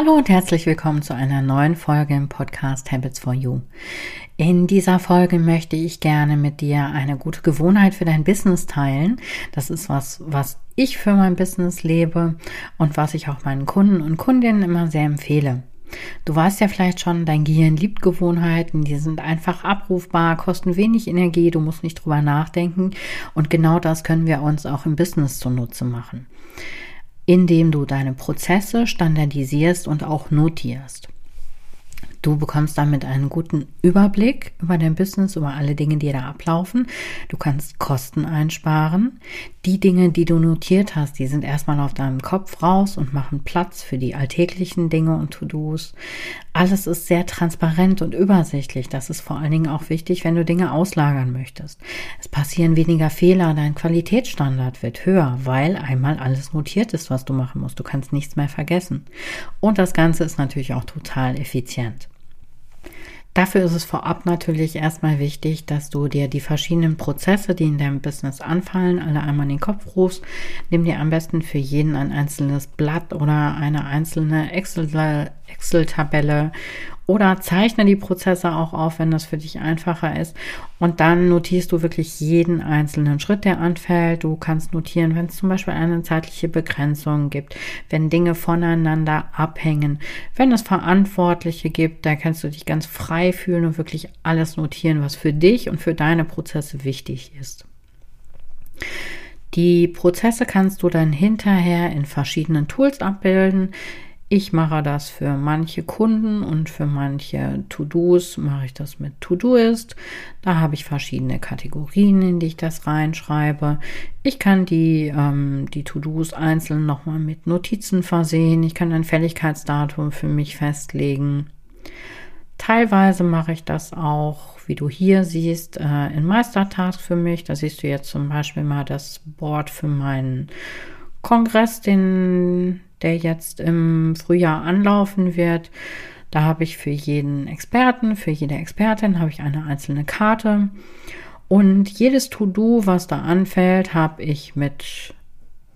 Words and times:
Hallo 0.00 0.12
und 0.12 0.28
herzlich 0.28 0.64
willkommen 0.64 1.02
zu 1.02 1.12
einer 1.12 1.42
neuen 1.42 1.74
Folge 1.74 2.14
im 2.14 2.28
Podcast 2.28 2.92
Habits 2.92 3.18
for 3.18 3.34
You. 3.34 3.62
In 4.36 4.68
dieser 4.68 5.00
Folge 5.00 5.40
möchte 5.40 5.74
ich 5.74 5.98
gerne 5.98 6.36
mit 6.36 6.60
dir 6.60 6.86
eine 6.86 7.16
gute 7.16 7.42
Gewohnheit 7.42 7.94
für 7.96 8.04
dein 8.04 8.22
Business 8.22 8.66
teilen. 8.66 9.20
Das 9.50 9.70
ist 9.70 9.88
was, 9.88 10.22
was 10.24 10.60
ich 10.76 10.98
für 10.98 11.14
mein 11.14 11.34
Business 11.34 11.82
lebe 11.82 12.36
und 12.76 12.96
was 12.96 13.12
ich 13.12 13.28
auch 13.28 13.44
meinen 13.44 13.66
Kunden 13.66 14.00
und 14.00 14.18
Kundinnen 14.18 14.62
immer 14.62 14.86
sehr 14.86 15.02
empfehle. 15.02 15.64
Du 16.24 16.32
weißt 16.32 16.60
ja 16.60 16.68
vielleicht 16.68 17.00
schon, 17.00 17.24
dein 17.24 17.42
Gehirn 17.42 17.76
liebt 17.76 18.00
Gewohnheiten, 18.00 18.84
die 18.84 18.98
sind 18.98 19.20
einfach 19.20 19.64
abrufbar, 19.64 20.36
kosten 20.36 20.76
wenig 20.76 21.08
Energie, 21.08 21.50
du 21.50 21.58
musst 21.58 21.82
nicht 21.82 22.04
drüber 22.04 22.22
nachdenken 22.22 22.92
und 23.34 23.50
genau 23.50 23.80
das 23.80 24.04
können 24.04 24.28
wir 24.28 24.42
uns 24.42 24.64
auch 24.64 24.86
im 24.86 24.94
Business 24.94 25.40
zunutze 25.40 25.84
machen 25.84 26.28
indem 27.28 27.70
du 27.70 27.84
deine 27.84 28.14
Prozesse 28.14 28.86
standardisierst 28.86 29.86
und 29.86 30.02
auch 30.02 30.30
notierst. 30.30 31.08
Du 32.28 32.36
bekommst 32.36 32.76
damit 32.76 33.06
einen 33.06 33.30
guten 33.30 33.68
Überblick 33.80 34.52
über 34.60 34.76
dein 34.76 34.94
Business, 34.94 35.34
über 35.36 35.54
alle 35.54 35.74
Dinge, 35.74 35.96
die 35.96 36.12
da 36.12 36.28
ablaufen. 36.28 36.86
Du 37.28 37.38
kannst 37.38 37.78
Kosten 37.78 38.26
einsparen. 38.26 39.18
Die 39.64 39.80
Dinge, 39.80 40.10
die 40.10 40.26
du 40.26 40.38
notiert 40.38 40.94
hast, 40.94 41.18
die 41.18 41.26
sind 41.26 41.42
erstmal 41.42 41.80
auf 41.80 41.94
deinem 41.94 42.20
Kopf 42.20 42.62
raus 42.62 42.98
und 42.98 43.14
machen 43.14 43.44
Platz 43.44 43.82
für 43.82 43.96
die 43.96 44.14
alltäglichen 44.14 44.90
Dinge 44.90 45.16
und 45.16 45.30
To-Dos. 45.30 45.94
Alles 46.52 46.86
ist 46.86 47.06
sehr 47.06 47.24
transparent 47.24 48.02
und 48.02 48.14
übersichtlich. 48.14 48.90
Das 48.90 49.08
ist 49.08 49.22
vor 49.22 49.38
allen 49.38 49.50
Dingen 49.50 49.68
auch 49.68 49.88
wichtig, 49.88 50.22
wenn 50.24 50.34
du 50.34 50.44
Dinge 50.44 50.72
auslagern 50.72 51.32
möchtest. 51.32 51.80
Es 52.20 52.28
passieren 52.28 52.76
weniger 52.76 53.08
Fehler, 53.08 53.54
dein 53.54 53.74
Qualitätsstandard 53.74 54.82
wird 54.82 55.06
höher, 55.06 55.38
weil 55.44 55.76
einmal 55.76 56.18
alles 56.18 56.52
notiert 56.52 56.92
ist, 56.92 57.08
was 57.08 57.24
du 57.24 57.32
machen 57.32 57.62
musst. 57.62 57.80
Du 57.80 57.84
kannst 57.84 58.12
nichts 58.12 58.36
mehr 58.36 58.50
vergessen. 58.50 59.06
Und 59.60 59.78
das 59.78 59.94
Ganze 59.94 60.24
ist 60.24 60.36
natürlich 60.36 60.74
auch 60.74 60.84
total 60.84 61.38
effizient. 61.40 62.10
Dafür 63.38 63.62
ist 63.62 63.74
es 63.74 63.84
vorab 63.84 64.26
natürlich 64.26 64.74
erstmal 64.74 65.20
wichtig, 65.20 65.64
dass 65.64 65.90
du 65.90 66.08
dir 66.08 66.26
die 66.26 66.40
verschiedenen 66.40 66.96
Prozesse, 66.96 67.54
die 67.54 67.66
in 67.66 67.78
deinem 67.78 68.00
Business 68.00 68.40
anfallen, 68.40 68.98
alle 68.98 69.20
einmal 69.20 69.44
in 69.44 69.50
den 69.50 69.60
Kopf 69.60 69.94
rufst. 69.94 70.24
Nimm 70.70 70.84
dir 70.84 70.98
am 70.98 71.10
besten 71.10 71.42
für 71.42 71.58
jeden 71.58 71.94
ein 71.94 72.10
einzelnes 72.10 72.66
Blatt 72.66 73.14
oder 73.14 73.54
eine 73.54 73.84
einzelne 73.84 74.52
Excel-Tabelle 75.48 76.52
Excel 76.52 76.60
oder 77.08 77.40
zeichne 77.40 77.86
die 77.86 77.96
Prozesse 77.96 78.52
auch 78.52 78.74
auf, 78.74 78.98
wenn 78.98 79.10
das 79.10 79.24
für 79.24 79.38
dich 79.38 79.58
einfacher 79.60 80.20
ist. 80.20 80.36
Und 80.78 81.00
dann 81.00 81.30
notierst 81.30 81.72
du 81.72 81.80
wirklich 81.80 82.20
jeden 82.20 82.60
einzelnen 82.60 83.18
Schritt, 83.18 83.46
der 83.46 83.60
anfällt. 83.60 84.24
Du 84.24 84.36
kannst 84.36 84.74
notieren, 84.74 85.16
wenn 85.16 85.24
es 85.24 85.36
zum 85.36 85.48
Beispiel 85.48 85.72
eine 85.72 86.02
zeitliche 86.02 86.48
Begrenzung 86.48 87.30
gibt, 87.30 87.56
wenn 87.88 88.10
Dinge 88.10 88.34
voneinander 88.34 89.30
abhängen, 89.32 90.00
wenn 90.36 90.52
es 90.52 90.60
Verantwortliche 90.60 91.70
gibt, 91.70 92.04
da 92.04 92.14
kannst 92.14 92.44
du 92.44 92.50
dich 92.50 92.66
ganz 92.66 92.84
frei 92.84 93.32
fühlen 93.32 93.64
und 93.64 93.78
wirklich 93.78 94.10
alles 94.22 94.58
notieren, 94.58 95.00
was 95.00 95.16
für 95.16 95.32
dich 95.32 95.70
und 95.70 95.80
für 95.80 95.94
deine 95.94 96.26
Prozesse 96.26 96.84
wichtig 96.84 97.32
ist. 97.40 97.64
Die 99.54 99.88
Prozesse 99.88 100.44
kannst 100.44 100.82
du 100.82 100.90
dann 100.90 101.14
hinterher 101.14 101.90
in 101.90 102.04
verschiedenen 102.04 102.68
Tools 102.68 103.00
abbilden. 103.00 103.70
Ich 104.30 104.52
mache 104.52 104.82
das 104.82 105.08
für 105.08 105.38
manche 105.38 105.82
Kunden 105.82 106.42
und 106.42 106.68
für 106.68 106.84
manche 106.84 107.64
To-Dos 107.70 108.36
mache 108.36 108.66
ich 108.66 108.74
das 108.74 109.00
mit 109.00 109.18
To-Doist. 109.22 109.96
Da 110.42 110.56
habe 110.56 110.74
ich 110.74 110.84
verschiedene 110.84 111.38
Kategorien, 111.38 112.20
in 112.20 112.38
die 112.38 112.48
ich 112.48 112.56
das 112.56 112.86
reinschreibe. 112.86 113.78
Ich 114.22 114.38
kann 114.38 114.66
die, 114.66 115.10
ähm, 115.16 115.70
die 115.72 115.82
To-Dos 115.82 116.34
einzeln 116.34 116.84
nochmal 116.84 117.18
mit 117.18 117.46
Notizen 117.46 118.02
versehen. 118.02 118.62
Ich 118.64 118.74
kann 118.74 118.92
ein 118.92 119.04
Fälligkeitsdatum 119.04 120.12
für 120.12 120.28
mich 120.28 120.58
festlegen. 120.58 121.46
Teilweise 122.58 123.24
mache 123.24 123.52
ich 123.52 123.64
das 123.64 123.94
auch, 123.94 124.58
wie 124.66 124.74
du 124.74 124.90
hier 124.90 125.24
siehst, 125.24 125.78
äh, 125.78 126.08
in 126.08 126.26
Meistertask 126.26 127.00
für 127.00 127.16
mich. 127.16 127.44
Da 127.44 127.56
siehst 127.56 127.82
du 127.82 127.88
jetzt 127.88 128.10
zum 128.10 128.28
Beispiel 128.28 128.64
mal 128.64 128.84
das 128.84 129.22
Board 129.24 129.70
für 129.70 129.88
meinen 129.88 130.48
Kongress, 131.22 131.80
den 131.80 132.80
der 133.02 133.16
jetzt 133.16 133.60
im 133.60 134.16
Frühjahr 134.16 134.62
anlaufen 134.62 135.36
wird. 135.36 135.70
Da 136.30 136.42
habe 136.42 136.64
ich 136.64 136.76
für 136.76 136.90
jeden 136.90 137.46
Experten, 137.46 138.16
für 138.16 138.30
jede 138.30 138.54
Expertin 138.54 139.18
habe 139.18 139.30
ich 139.30 139.40
eine 139.40 139.64
einzelne 139.64 140.04
Karte. 140.04 140.68
Und 141.48 141.88
jedes 141.88 142.28
To-Do, 142.28 142.82
was 142.84 143.06
da 143.06 143.22
anfällt, 143.22 143.94
habe 143.94 144.22
ich 144.22 144.54
mit 144.54 145.14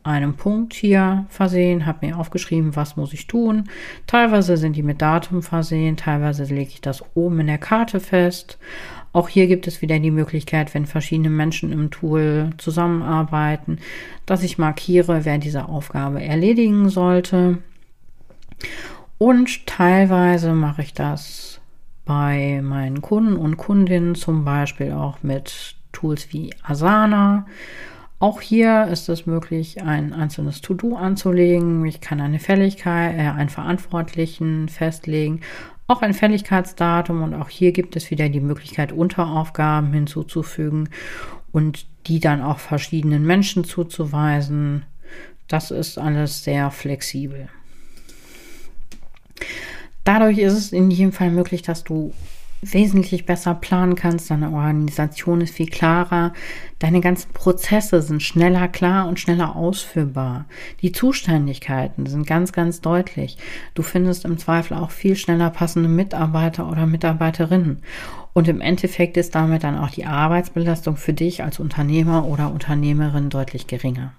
einem 0.04 0.34
Punkt 0.34 0.74
hier 0.74 1.26
versehen, 1.28 1.86
habe 1.86 2.06
mir 2.06 2.18
aufgeschrieben, 2.18 2.74
was 2.76 2.96
muss 2.96 3.12
ich 3.12 3.26
tun. 3.26 3.68
Teilweise 4.06 4.56
sind 4.56 4.74
die 4.74 4.82
mit 4.82 5.00
Datum 5.00 5.42
versehen, 5.42 5.96
teilweise 5.96 6.44
lege 6.44 6.70
ich 6.70 6.80
das 6.80 7.04
oben 7.14 7.40
in 7.40 7.46
der 7.46 7.58
Karte 7.58 8.00
fest. 8.00 8.58
Auch 9.12 9.28
hier 9.28 9.46
gibt 9.46 9.66
es 9.66 9.82
wieder 9.82 9.98
die 9.98 10.10
Möglichkeit, 10.10 10.72
wenn 10.74 10.86
verschiedene 10.86 11.28
Menschen 11.28 11.70
im 11.70 11.90
Tool 11.90 12.50
zusammenarbeiten, 12.56 13.78
dass 14.24 14.42
ich 14.42 14.58
markiere, 14.58 15.24
wer 15.24 15.38
diese 15.38 15.68
Aufgabe 15.68 16.22
erledigen 16.22 16.88
sollte. 16.88 17.58
Und 19.18 19.66
teilweise 19.66 20.52
mache 20.54 20.82
ich 20.82 20.94
das 20.94 21.60
bei 22.04 22.60
meinen 22.62 23.02
Kunden 23.02 23.36
und 23.36 23.56
Kundinnen 23.56 24.14
zum 24.14 24.44
Beispiel 24.44 24.92
auch 24.92 25.22
mit 25.22 25.76
Tools 25.92 26.32
wie 26.32 26.52
Asana. 26.62 27.46
Auch 28.18 28.40
hier 28.40 28.86
ist 28.86 29.08
es 29.08 29.26
möglich, 29.26 29.82
ein 29.82 30.12
einzelnes 30.12 30.60
To-Do 30.60 30.96
anzulegen. 30.96 31.84
Ich 31.84 32.00
kann 32.00 32.20
eine 32.20 32.38
Fälligkeit, 32.38 33.16
äh, 33.16 33.22
einen 33.22 33.48
Verantwortlichen 33.48 34.68
festlegen 34.68 35.40
auch 35.92 36.02
ein 36.02 36.14
Fälligkeitsdatum 36.14 37.22
und 37.22 37.34
auch 37.34 37.48
hier 37.48 37.72
gibt 37.72 37.94
es 37.96 38.10
wieder 38.10 38.28
die 38.28 38.40
Möglichkeit, 38.40 38.92
Unteraufgaben 38.92 39.92
hinzuzufügen 39.92 40.88
und 41.52 41.86
die 42.06 42.18
dann 42.18 42.40
auch 42.40 42.58
verschiedenen 42.58 43.24
Menschen 43.24 43.64
zuzuweisen. 43.64 44.84
Das 45.48 45.70
ist 45.70 45.98
alles 45.98 46.42
sehr 46.44 46.70
flexibel. 46.70 47.48
Dadurch 50.04 50.38
ist 50.38 50.54
es 50.54 50.72
in 50.72 50.90
jedem 50.90 51.12
Fall 51.12 51.30
möglich, 51.30 51.62
dass 51.62 51.84
du 51.84 52.12
wesentlich 52.62 53.26
besser 53.26 53.54
planen 53.54 53.96
kannst, 53.96 54.30
deine 54.30 54.52
Organisation 54.52 55.40
ist 55.40 55.54
viel 55.54 55.66
klarer, 55.66 56.32
deine 56.78 57.00
ganzen 57.00 57.32
Prozesse 57.32 58.00
sind 58.02 58.22
schneller 58.22 58.68
klar 58.68 59.08
und 59.08 59.18
schneller 59.18 59.56
ausführbar. 59.56 60.46
Die 60.80 60.92
Zuständigkeiten 60.92 62.06
sind 62.06 62.24
ganz, 62.26 62.52
ganz 62.52 62.80
deutlich. 62.80 63.36
Du 63.74 63.82
findest 63.82 64.24
im 64.24 64.38
Zweifel 64.38 64.76
auch 64.76 64.92
viel 64.92 65.16
schneller 65.16 65.50
passende 65.50 65.88
Mitarbeiter 65.88 66.70
oder 66.70 66.86
Mitarbeiterinnen. 66.86 67.82
Und 68.32 68.46
im 68.46 68.60
Endeffekt 68.60 69.16
ist 69.16 69.34
damit 69.34 69.64
dann 69.64 69.76
auch 69.76 69.90
die 69.90 70.06
Arbeitsbelastung 70.06 70.96
für 70.96 71.12
dich 71.12 71.42
als 71.42 71.58
Unternehmer 71.58 72.26
oder 72.26 72.52
Unternehmerin 72.52 73.28
deutlich 73.28 73.66
geringer. 73.66 74.12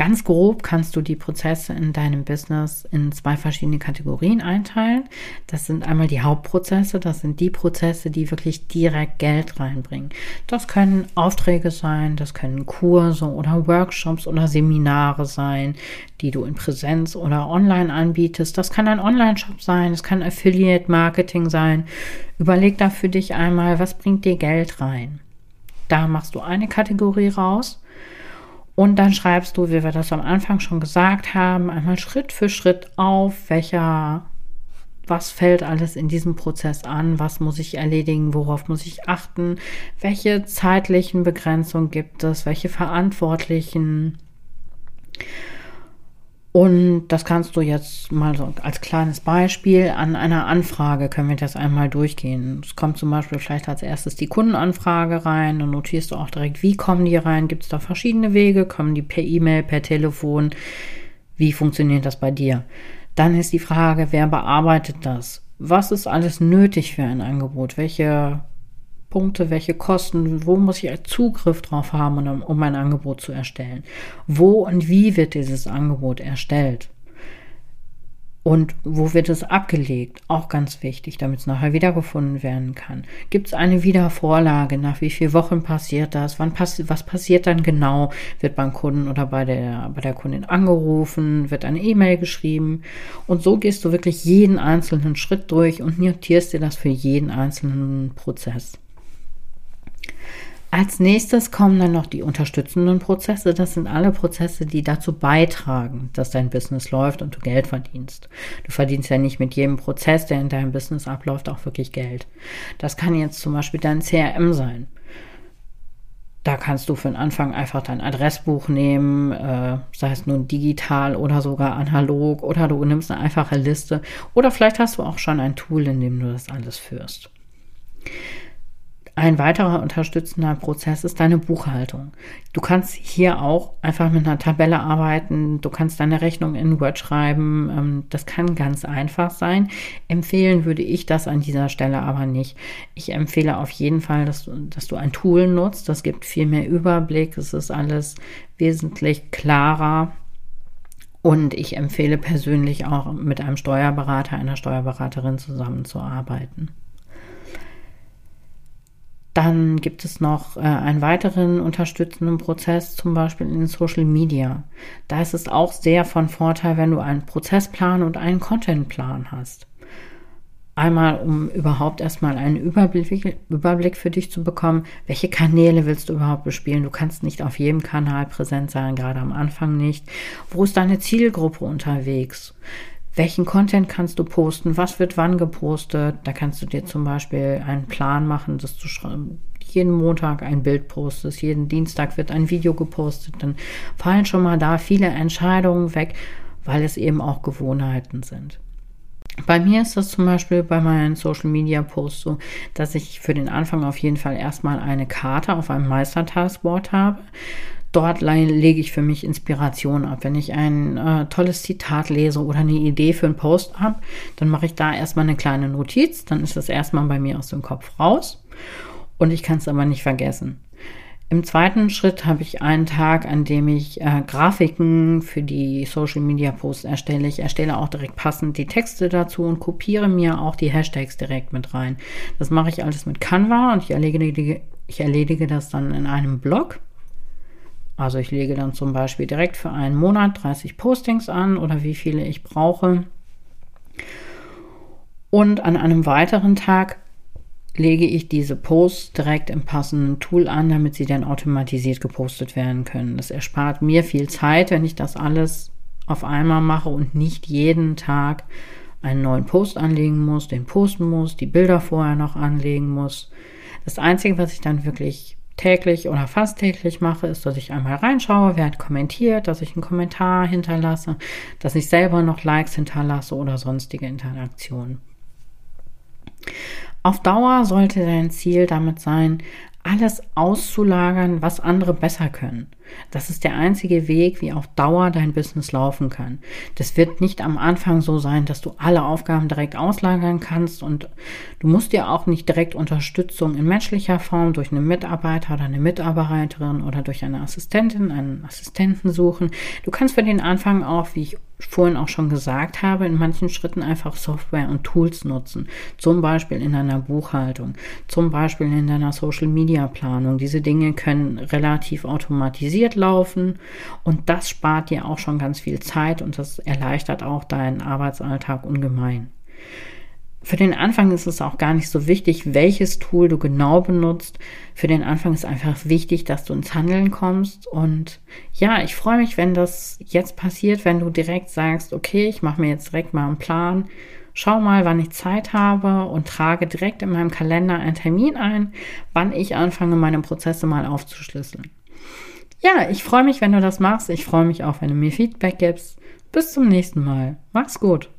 Ganz 0.00 0.24
grob 0.24 0.62
kannst 0.62 0.96
du 0.96 1.02
die 1.02 1.14
Prozesse 1.14 1.74
in 1.74 1.92
deinem 1.92 2.24
Business 2.24 2.88
in 2.90 3.12
zwei 3.12 3.36
verschiedene 3.36 3.78
Kategorien 3.78 4.40
einteilen. 4.40 5.04
Das 5.46 5.66
sind 5.66 5.86
einmal 5.86 6.06
die 6.06 6.22
Hauptprozesse, 6.22 6.98
das 6.98 7.20
sind 7.20 7.38
die 7.38 7.50
Prozesse, 7.50 8.10
die 8.10 8.30
wirklich 8.30 8.66
direkt 8.66 9.18
Geld 9.18 9.60
reinbringen. 9.60 10.08
Das 10.46 10.68
können 10.68 11.04
Aufträge 11.16 11.70
sein, 11.70 12.16
das 12.16 12.32
können 12.32 12.64
Kurse 12.64 13.26
oder 13.26 13.66
Workshops 13.66 14.26
oder 14.26 14.48
Seminare 14.48 15.26
sein, 15.26 15.74
die 16.22 16.30
du 16.30 16.44
in 16.44 16.54
Präsenz 16.54 17.14
oder 17.14 17.46
online 17.50 17.92
anbietest. 17.92 18.56
Das 18.56 18.70
kann 18.70 18.88
ein 18.88 19.00
Online-Shop 19.00 19.60
sein, 19.60 19.92
es 19.92 20.02
kann 20.02 20.22
Affiliate 20.22 20.90
Marketing 20.90 21.50
sein. 21.50 21.84
Überleg 22.38 22.78
da 22.78 22.88
für 22.88 23.10
dich 23.10 23.34
einmal, 23.34 23.78
was 23.78 23.98
bringt 23.98 24.24
dir 24.24 24.36
Geld 24.36 24.80
rein. 24.80 25.20
Da 25.88 26.06
machst 26.06 26.34
du 26.34 26.40
eine 26.40 26.68
Kategorie 26.68 27.28
raus 27.28 27.82
und 28.80 28.96
dann 28.96 29.12
schreibst 29.12 29.58
du, 29.58 29.68
wie 29.68 29.82
wir 29.82 29.92
das 29.92 30.10
am 30.10 30.22
Anfang 30.22 30.58
schon 30.58 30.80
gesagt 30.80 31.34
haben, 31.34 31.68
einmal 31.68 31.98
Schritt 31.98 32.32
für 32.32 32.48
Schritt 32.48 32.90
auf, 32.96 33.50
welcher, 33.50 34.24
was 35.06 35.30
fällt 35.30 35.62
alles 35.62 35.96
in 35.96 36.08
diesem 36.08 36.34
Prozess 36.34 36.84
an, 36.84 37.18
was 37.18 37.40
muss 37.40 37.58
ich 37.58 37.76
erledigen, 37.76 38.32
worauf 38.32 38.68
muss 38.68 38.86
ich 38.86 39.06
achten, 39.06 39.56
welche 40.00 40.46
zeitlichen 40.46 41.24
Begrenzungen 41.24 41.90
gibt 41.90 42.24
es, 42.24 42.46
welche 42.46 42.70
Verantwortlichen 42.70 44.16
und 46.52 47.06
das 47.08 47.24
kannst 47.24 47.54
du 47.54 47.60
jetzt 47.60 48.10
mal 48.10 48.36
so 48.36 48.52
als 48.60 48.80
kleines 48.80 49.20
Beispiel 49.20 49.90
an 49.90 50.16
einer 50.16 50.46
Anfrage 50.46 51.08
können 51.08 51.28
wir 51.28 51.36
das 51.36 51.54
einmal 51.54 51.88
durchgehen. 51.88 52.60
Es 52.64 52.74
kommt 52.74 52.98
zum 52.98 53.10
Beispiel 53.10 53.38
vielleicht 53.38 53.68
als 53.68 53.82
erstes 53.82 54.16
die 54.16 54.26
Kundenanfrage 54.26 55.24
rein. 55.24 55.60
Dann 55.60 55.70
notierst 55.70 56.10
du 56.10 56.16
auch 56.16 56.28
direkt, 56.28 56.64
wie 56.64 56.76
kommen 56.76 57.04
die 57.04 57.16
rein? 57.16 57.46
Gibt 57.46 57.62
es 57.62 57.68
da 57.68 57.78
verschiedene 57.78 58.34
Wege? 58.34 58.66
Kommen 58.66 58.96
die 58.96 59.02
per 59.02 59.22
E-Mail, 59.22 59.62
per 59.62 59.82
Telefon? 59.82 60.50
Wie 61.36 61.52
funktioniert 61.52 62.04
das 62.04 62.18
bei 62.18 62.32
dir? 62.32 62.64
Dann 63.14 63.38
ist 63.38 63.52
die 63.52 63.60
Frage, 63.60 64.08
wer 64.10 64.26
bearbeitet 64.26 64.96
das? 65.02 65.44
Was 65.60 65.92
ist 65.92 66.08
alles 66.08 66.40
nötig 66.40 66.96
für 66.96 67.02
ein 67.04 67.20
Angebot? 67.20 67.76
Welche 67.76 68.40
Punkte, 69.10 69.50
welche 69.50 69.74
Kosten, 69.74 70.46
wo 70.46 70.56
muss 70.56 70.82
ich 70.82 71.02
Zugriff 71.04 71.62
drauf 71.62 71.92
haben, 71.92 72.26
um, 72.28 72.42
um 72.42 72.62
ein 72.62 72.76
Angebot 72.76 73.20
zu 73.20 73.32
erstellen? 73.32 73.84
Wo 74.26 74.66
und 74.66 74.88
wie 74.88 75.16
wird 75.16 75.34
dieses 75.34 75.66
Angebot 75.66 76.20
erstellt? 76.20 76.88
Und 78.42 78.74
wo 78.84 79.12
wird 79.12 79.28
es 79.28 79.42
abgelegt? 79.42 80.22
Auch 80.26 80.48
ganz 80.48 80.82
wichtig, 80.82 81.18
damit 81.18 81.40
es 81.40 81.46
nachher 81.46 81.74
wiedergefunden 81.74 82.42
werden 82.42 82.74
kann. 82.74 83.04
Gibt 83.28 83.48
es 83.48 83.54
eine 83.54 83.82
Wiedervorlage? 83.82 84.78
Nach 84.78 85.02
wie 85.02 85.10
vielen 85.10 85.34
Wochen 85.34 85.62
passiert 85.62 86.14
das? 86.14 86.38
Wann 86.38 86.54
passi 86.54 86.88
was 86.88 87.04
passiert 87.04 87.46
dann 87.46 87.62
genau? 87.62 88.12
Wird 88.40 88.56
beim 88.56 88.72
Kunden 88.72 89.08
oder 89.08 89.26
bei 89.26 89.44
der, 89.44 89.90
bei 89.94 90.00
der 90.00 90.14
Kundin 90.14 90.46
angerufen? 90.46 91.50
Wird 91.50 91.66
eine 91.66 91.82
E-Mail 91.82 92.16
geschrieben? 92.16 92.82
Und 93.26 93.42
so 93.42 93.58
gehst 93.58 93.84
du 93.84 93.92
wirklich 93.92 94.24
jeden 94.24 94.58
einzelnen 94.58 95.16
Schritt 95.16 95.50
durch 95.50 95.82
und 95.82 95.98
notierst 95.98 96.54
dir 96.54 96.60
das 96.60 96.76
für 96.76 96.88
jeden 96.88 97.30
einzelnen 97.30 98.12
Prozess. 98.14 98.78
Als 100.72 101.00
nächstes 101.00 101.50
kommen 101.50 101.80
dann 101.80 101.90
noch 101.90 102.06
die 102.06 102.22
unterstützenden 102.22 103.00
Prozesse. 103.00 103.54
Das 103.54 103.74
sind 103.74 103.88
alle 103.88 104.12
Prozesse, 104.12 104.66
die 104.66 104.82
dazu 104.82 105.12
beitragen, 105.12 106.10
dass 106.12 106.30
dein 106.30 106.48
Business 106.48 106.92
läuft 106.92 107.22
und 107.22 107.34
du 107.34 107.40
Geld 107.40 107.66
verdienst. 107.66 108.28
Du 108.64 108.70
verdienst 108.70 109.10
ja 109.10 109.18
nicht 109.18 109.40
mit 109.40 109.54
jedem 109.54 109.76
Prozess, 109.76 110.26
der 110.26 110.40
in 110.40 110.48
deinem 110.48 110.70
Business 110.70 111.08
abläuft, 111.08 111.48
auch 111.48 111.64
wirklich 111.64 111.90
Geld. 111.90 112.28
Das 112.78 112.96
kann 112.96 113.16
jetzt 113.16 113.40
zum 113.40 113.52
Beispiel 113.52 113.80
dein 113.80 114.00
CRM 114.00 114.52
sein. 114.52 114.86
Da 116.44 116.56
kannst 116.56 116.88
du 116.88 116.94
für 116.94 117.08
den 117.08 117.16
Anfang 117.16 117.52
einfach 117.52 117.82
dein 117.82 118.00
Adressbuch 118.00 118.68
nehmen, 118.68 119.32
äh, 119.32 119.78
sei 119.92 120.10
es 120.12 120.24
nun 120.24 120.46
digital 120.48 121.16
oder 121.16 121.42
sogar 121.42 121.74
analog, 121.76 122.42
oder 122.42 122.68
du 122.68 122.82
nimmst 122.84 123.10
eine 123.10 123.20
einfache 123.20 123.56
Liste, 123.56 124.00
oder 124.34 124.50
vielleicht 124.50 124.78
hast 124.78 124.98
du 124.98 125.02
auch 125.02 125.18
schon 125.18 125.40
ein 125.40 125.56
Tool, 125.56 125.86
in 125.86 126.00
dem 126.00 126.20
du 126.20 126.32
das 126.32 126.48
alles 126.48 126.78
führst. 126.78 127.28
Ein 129.16 129.38
weiterer 129.38 129.82
unterstützender 129.82 130.54
Prozess 130.54 131.04
ist 131.04 131.20
deine 131.20 131.38
Buchhaltung. 131.38 132.12
Du 132.52 132.60
kannst 132.60 132.94
hier 132.94 133.42
auch 133.42 133.74
einfach 133.82 134.10
mit 134.10 134.26
einer 134.26 134.38
Tabelle 134.38 134.80
arbeiten. 134.80 135.60
Du 135.60 135.68
kannst 135.68 136.00
deine 136.00 136.20
Rechnung 136.20 136.54
in 136.54 136.80
Word 136.80 136.98
schreiben. 136.98 137.70
Ähm, 137.76 138.04
das 138.10 138.26
kann 138.26 138.54
ganz 138.54 138.84
einfach 138.84 139.30
sein. 139.30 139.68
Empfehlen 140.08 140.64
würde 140.64 140.82
ich 140.82 141.06
das 141.06 141.28
an 141.28 141.40
dieser 141.40 141.68
Stelle 141.68 142.00
aber 142.02 142.26
nicht. 142.26 142.56
Ich 142.94 143.12
empfehle 143.12 143.58
auf 143.58 143.70
jeden 143.70 144.00
Fall, 144.00 144.24
dass 144.24 144.44
du, 144.44 144.52
dass 144.52 144.86
du 144.86 144.96
ein 144.96 145.12
Tool 145.12 145.48
nutzt. 145.48 145.88
Das 145.88 146.02
gibt 146.02 146.24
viel 146.24 146.46
mehr 146.46 146.68
Überblick. 146.68 147.36
Es 147.36 147.52
ist 147.52 147.70
alles 147.70 148.14
wesentlich 148.58 149.30
klarer. 149.30 150.12
Und 151.22 151.52
ich 151.52 151.76
empfehle 151.76 152.16
persönlich 152.16 152.86
auch 152.86 153.12
mit 153.12 153.40
einem 153.40 153.56
Steuerberater, 153.58 154.36
einer 154.36 154.56
Steuerberaterin 154.56 155.36
zusammenzuarbeiten. 155.36 156.70
Dann 159.34 159.76
gibt 159.80 160.04
es 160.04 160.20
noch 160.20 160.56
äh, 160.56 160.60
einen 160.60 161.02
weiteren 161.02 161.60
unterstützenden 161.60 162.38
Prozess, 162.38 162.96
zum 162.96 163.14
Beispiel 163.14 163.48
in 163.48 163.66
Social 163.66 164.04
Media. 164.04 164.64
Da 165.06 165.22
ist 165.22 165.34
es 165.34 165.48
auch 165.48 165.72
sehr 165.72 166.04
von 166.04 166.28
Vorteil, 166.28 166.76
wenn 166.76 166.90
du 166.90 166.98
einen 166.98 167.26
Prozessplan 167.26 168.02
und 168.02 168.16
einen 168.16 168.40
Contentplan 168.40 169.30
hast. 169.30 169.68
Einmal, 170.74 171.20
um 171.20 171.48
überhaupt 171.50 172.00
erstmal 172.00 172.38
einen 172.38 172.56
Überblick, 172.56 173.36
Überblick 173.50 173.96
für 173.96 174.10
dich 174.10 174.32
zu 174.32 174.42
bekommen, 174.42 174.84
welche 175.06 175.28
Kanäle 175.28 175.84
willst 175.84 176.08
du 176.08 176.14
überhaupt 176.14 176.44
bespielen. 176.44 176.84
Du 176.84 176.90
kannst 176.90 177.22
nicht 177.22 177.42
auf 177.42 177.58
jedem 177.58 177.82
Kanal 177.82 178.26
präsent 178.26 178.70
sein, 178.70 178.94
gerade 178.94 179.20
am 179.20 179.32
Anfang 179.32 179.76
nicht. 179.76 180.06
Wo 180.48 180.64
ist 180.64 180.76
deine 180.76 180.98
Zielgruppe 180.98 181.64
unterwegs? 181.64 182.54
Welchen 183.20 183.44
Content 183.44 183.86
kannst 183.86 184.18
du 184.18 184.24
posten, 184.24 184.78
was 184.78 184.98
wird 184.98 185.18
wann 185.18 185.36
gepostet. 185.36 186.16
Da 186.24 186.32
kannst 186.32 186.62
du 186.62 186.66
dir 186.66 186.86
zum 186.86 187.04
Beispiel 187.04 187.62
einen 187.66 187.84
Plan 187.84 188.26
machen, 188.26 188.56
dass 188.56 188.78
du 188.78 188.88
jeden 189.58 189.92
Montag 189.92 190.42
ein 190.42 190.62
Bild 190.62 190.88
postest, 190.88 191.42
jeden 191.42 191.68
Dienstag 191.68 192.16
wird 192.16 192.30
ein 192.30 192.48
Video 192.48 192.72
gepostet. 192.72 193.34
Dann 193.40 193.56
fallen 193.98 194.24
schon 194.24 194.42
mal 194.42 194.56
da 194.56 194.78
viele 194.78 195.08
Entscheidungen 195.08 195.94
weg, 195.94 196.14
weil 196.64 196.82
es 196.82 196.96
eben 196.96 197.20
auch 197.20 197.42
Gewohnheiten 197.42 198.22
sind. 198.22 198.58
Bei 199.46 199.60
mir 199.60 199.82
ist 199.82 199.98
das 199.98 200.08
zum 200.08 200.24
Beispiel 200.24 200.62
bei 200.62 200.80
meinen 200.80 201.14
Social 201.14 201.50
Media 201.50 201.82
Posts 201.82 202.20
so, 202.22 202.38
dass 202.72 202.94
ich 202.94 203.20
für 203.20 203.34
den 203.34 203.50
Anfang 203.50 203.84
auf 203.84 203.98
jeden 203.98 204.16
Fall 204.16 204.36
erstmal 204.38 204.78
eine 204.78 205.06
Karte 205.06 205.56
auf 205.56 205.68
einem 205.68 205.88
Meistertaskboard 205.88 206.92
habe 206.92 207.18
dort 207.92 208.20
lege 208.20 208.80
ich 208.80 208.92
für 208.92 209.02
mich 209.02 209.24
Inspiration 209.24 210.04
ab. 210.04 210.20
Wenn 210.22 210.34
ich 210.34 210.52
ein 210.52 210.96
äh, 210.96 211.26
tolles 211.26 211.62
Zitat 211.62 212.08
lese 212.08 212.44
oder 212.44 212.60
eine 212.60 212.72
Idee 212.72 213.12
für 213.12 213.26
einen 213.26 213.36
Post 213.36 213.78
habe, 213.80 214.00
dann 214.36 214.48
mache 214.48 214.66
ich 214.66 214.74
da 214.74 214.94
erstmal 214.94 215.24
eine 215.24 215.36
kleine 215.36 215.68
Notiz. 215.68 216.24
Dann 216.24 216.42
ist 216.42 216.56
das 216.56 216.68
erstmal 216.68 217.06
bei 217.06 217.18
mir 217.18 217.38
aus 217.38 217.48
dem 217.48 217.62
Kopf 217.62 217.98
raus. 217.98 218.42
Und 219.18 219.32
ich 219.32 219.42
kann 219.42 219.58
es 219.58 219.68
aber 219.68 219.84
nicht 219.84 220.02
vergessen. 220.02 220.60
Im 221.32 221.44
zweiten 221.44 221.90
Schritt 221.90 222.26
habe 222.26 222.42
ich 222.42 222.60
einen 222.60 222.86
Tag, 222.86 223.24
an 223.24 223.44
dem 223.44 223.68
ich 223.68 224.00
äh, 224.00 224.22
Grafiken 224.26 225.22
für 225.22 225.42
die 225.42 225.84
Social 225.84 226.22
Media 226.22 226.50
Posts 226.50 226.84
erstelle. 226.84 227.28
Ich 227.28 227.38
erstelle 227.38 227.78
auch 227.78 227.88
direkt 227.88 228.16
passend 228.16 228.58
die 228.58 228.66
Texte 228.66 229.08
dazu 229.08 229.44
und 229.44 229.60
kopiere 229.60 230.08
mir 230.08 230.40
auch 230.40 230.56
die 230.56 230.70
Hashtags 230.70 231.16
direkt 231.16 231.52
mit 231.52 231.72
rein. 231.72 231.98
Das 232.40 232.50
mache 232.50 232.70
ich 232.70 232.82
alles 232.82 233.06
mit 233.06 233.20
Canva 233.20 233.72
und 233.72 233.84
ich 233.84 233.92
erledige, 233.92 234.60
ich 234.88 235.00
erledige 235.00 235.46
das 235.46 235.68
dann 235.68 235.94
in 235.94 236.08
einem 236.08 236.40
Blog. 236.40 236.80
Also 238.00 238.16
ich 238.16 238.30
lege 238.30 238.54
dann 238.54 238.72
zum 238.72 238.94
Beispiel 238.94 239.26
direkt 239.26 239.58
für 239.58 239.70
einen 239.70 239.94
Monat 239.94 240.42
30 240.42 240.78
Postings 240.78 241.28
an 241.28 241.58
oder 241.58 241.82
wie 241.82 241.94
viele 241.94 242.24
ich 242.24 242.42
brauche. 242.42 243.04
Und 245.28 245.60
an 245.60 245.76
einem 245.76 246.06
weiteren 246.06 246.56
Tag 246.56 246.96
lege 247.76 248.06
ich 248.06 248.30
diese 248.30 248.56
Posts 248.56 249.12
direkt 249.12 249.50
im 249.50 249.66
passenden 249.66 250.18
Tool 250.18 250.48
an, 250.48 250.70
damit 250.70 250.94
sie 250.94 251.04
dann 251.04 251.24
automatisiert 251.24 252.00
gepostet 252.00 252.56
werden 252.56 252.84
können. 252.84 253.18
Das 253.18 253.30
erspart 253.30 253.82
mir 253.82 254.02
viel 254.02 254.30
Zeit, 254.30 254.70
wenn 254.70 254.86
ich 254.86 254.94
das 254.94 255.16
alles 255.16 255.70
auf 256.06 256.24
einmal 256.24 256.62
mache 256.62 256.88
und 256.88 257.14
nicht 257.14 257.48
jeden 257.48 257.96
Tag 257.96 258.44
einen 259.02 259.20
neuen 259.20 259.44
Post 259.44 259.76
anlegen 259.76 260.24
muss, 260.24 260.48
den 260.48 260.64
posten 260.64 261.08
muss, 261.08 261.36
die 261.36 261.46
Bilder 261.46 261.80
vorher 261.80 262.16
noch 262.16 262.34
anlegen 262.34 262.88
muss. 262.88 263.30
Das 263.84 263.98
Einzige, 263.98 264.38
was 264.38 264.54
ich 264.54 264.62
dann 264.62 264.86
wirklich 264.86 265.36
täglich 265.60 266.08
oder 266.08 266.26
fast 266.26 266.58
täglich 266.58 267.02
mache, 267.02 267.26
ist, 267.26 267.44
dass 267.44 267.58
ich 267.58 267.70
einmal 267.70 267.96
reinschaue, 267.96 268.56
wer 268.56 268.64
hat 268.64 268.78
kommentiert, 268.78 269.46
dass 269.46 269.60
ich 269.60 269.74
einen 269.74 269.82
Kommentar 269.82 270.46
hinterlasse, 270.46 271.16
dass 271.58 271.74
ich 271.74 271.88
selber 271.88 272.22
noch 272.22 272.44
Likes 272.44 272.74
hinterlasse 272.74 273.34
oder 273.36 273.58
sonstige 273.58 274.06
Interaktionen. 274.06 275.02
Auf 277.02 277.20
Dauer 277.20 277.66
sollte 277.66 278.00
dein 278.00 278.30
Ziel 278.30 278.66
damit 278.66 279.00
sein, 279.00 279.42
alles 279.82 280.22
auszulagern, 280.34 281.42
was 281.42 281.60
andere 281.60 281.92
besser 281.92 282.30
können. 282.30 282.68
Das 283.10 283.30
ist 283.30 283.44
der 283.44 283.54
einzige 283.54 284.08
Weg, 284.08 284.40
wie 284.40 284.52
auf 284.52 284.66
Dauer 284.76 285.10
dein 285.10 285.32
Business 285.32 285.72
laufen 285.72 286.10
kann. 286.10 286.38
Das 286.76 286.96
wird 286.96 287.20
nicht 287.20 287.40
am 287.40 287.58
Anfang 287.58 288.00
so 288.00 288.18
sein, 288.18 288.44
dass 288.44 288.60
du 288.60 288.74
alle 288.78 289.04
Aufgaben 289.04 289.48
direkt 289.48 289.76
auslagern 289.76 290.40
kannst 290.40 290.82
und 290.82 291.08
du 291.58 291.66
musst 291.66 291.92
dir 291.92 292.08
auch 292.08 292.26
nicht 292.26 292.48
direkt 292.48 292.74
Unterstützung 292.74 293.54
in 293.56 293.64
menschlicher 293.64 294.18
Form 294.18 294.52
durch 294.52 294.72
einen 294.72 294.86
Mitarbeiter 294.86 295.54
oder 295.54 295.64
eine 295.64 295.80
Mitarbeiterin 295.80 296.82
oder 296.82 297.02
durch 297.02 297.24
eine 297.24 297.40
Assistentin, 297.40 298.10
einen 298.10 298.44
Assistenten 298.44 299.10
suchen. 299.10 299.50
Du 299.84 299.90
kannst 299.90 300.14
für 300.14 300.22
den 300.22 300.40
Anfang 300.40 300.84
auch, 300.84 301.08
wie 301.14 301.22
ich 301.22 301.38
vorhin 301.68 301.96
auch 301.96 302.08
schon 302.08 302.30
gesagt 302.30 302.82
habe, 302.82 303.06
in 303.06 303.18
manchen 303.18 303.48
Schritten 303.48 303.82
einfach 303.82 304.16
Software 304.16 304.68
und 304.68 304.84
Tools 304.84 305.24
nutzen. 305.24 305.68
Zum 305.98 306.20
Beispiel 306.20 306.60
in 306.62 306.72
deiner 306.72 307.00
Buchhaltung, 307.00 307.74
zum 308.08 308.30
Beispiel 308.30 308.66
in 308.66 308.86
deiner 308.86 309.12
Social 309.12 309.48
Media 309.48 309.86
Planung. 309.86 310.38
Diese 310.38 310.60
Dinge 310.60 310.92
können 310.92 311.38
relativ 311.38 312.04
automatisiert 312.04 312.79
laufen 312.88 313.58
und 314.04 314.28
das 314.28 314.48
spart 314.48 314.90
dir 314.90 315.04
auch 315.04 315.18
schon 315.18 315.38
ganz 315.38 315.60
viel 315.60 315.80
Zeit 315.80 316.22
und 316.22 316.38
das 316.38 316.58
erleichtert 316.58 317.22
auch 317.22 317.44
deinen 317.44 317.82
Arbeitsalltag 317.82 318.64
ungemein. 318.64 319.30
Für 320.42 320.56
den 320.56 320.72
Anfang 320.72 321.12
ist 321.12 321.26
es 321.26 321.42
auch 321.42 321.58
gar 321.58 321.74
nicht 321.74 321.90
so 321.90 322.06
wichtig, 322.06 322.54
welches 322.54 322.98
Tool 322.98 323.28
du 323.28 323.36
genau 323.36 323.82
benutzt. 323.82 324.38
Für 324.74 324.86
den 324.86 325.02
Anfang 325.02 325.34
ist 325.34 325.44
einfach 325.44 325.76
wichtig, 325.84 326.24
dass 326.24 326.44
du 326.44 326.54
ins 326.54 326.74
Handeln 326.74 327.10
kommst. 327.10 327.66
Und 327.66 328.20
ja, 328.54 328.82
ich 328.82 328.96
freue 328.96 329.18
mich, 329.18 329.36
wenn 329.36 329.52
das 329.52 329.98
jetzt 330.02 330.36
passiert, 330.36 330.86
wenn 330.86 331.00
du 331.00 331.10
direkt 331.10 331.50
sagst, 331.50 331.92
okay, 331.92 332.26
ich 332.26 332.40
mache 332.40 332.60
mir 332.60 332.68
jetzt 332.68 332.90
direkt 332.90 333.12
mal 333.12 333.26
einen 333.26 333.36
Plan. 333.36 333.84
Schau 334.32 334.60
mal, 334.60 334.86
wann 334.86 335.00
ich 335.00 335.10
Zeit 335.10 335.52
habe 335.52 336.06
und 336.10 336.26
trage 336.26 336.66
direkt 336.66 337.02
in 337.02 337.10
meinem 337.10 337.30
Kalender 337.30 337.78
einen 337.78 337.94
Termin 337.94 338.36
ein, 338.36 338.72
wann 339.12 339.34
ich 339.34 339.56
anfange, 339.56 339.96
meine 339.96 340.20
Prozesse 340.20 340.66
mal 340.66 340.86
aufzuschlüsseln. 340.86 341.70
Ja, 342.60 342.90
ich 342.90 343.02
freue 343.02 343.24
mich, 343.24 343.40
wenn 343.40 343.52
du 343.52 343.60
das 343.60 343.80
machst. 343.80 344.10
Ich 344.10 344.24
freue 344.24 344.44
mich 344.44 344.64
auch, 344.64 344.80
wenn 344.80 344.88
du 344.88 344.94
mir 344.94 345.10
Feedback 345.10 345.58
gibst. 345.58 345.98
Bis 346.30 346.52
zum 346.52 346.68
nächsten 346.68 347.02
Mal. 347.02 347.36
Mach's 347.52 347.80
gut. 347.80 348.10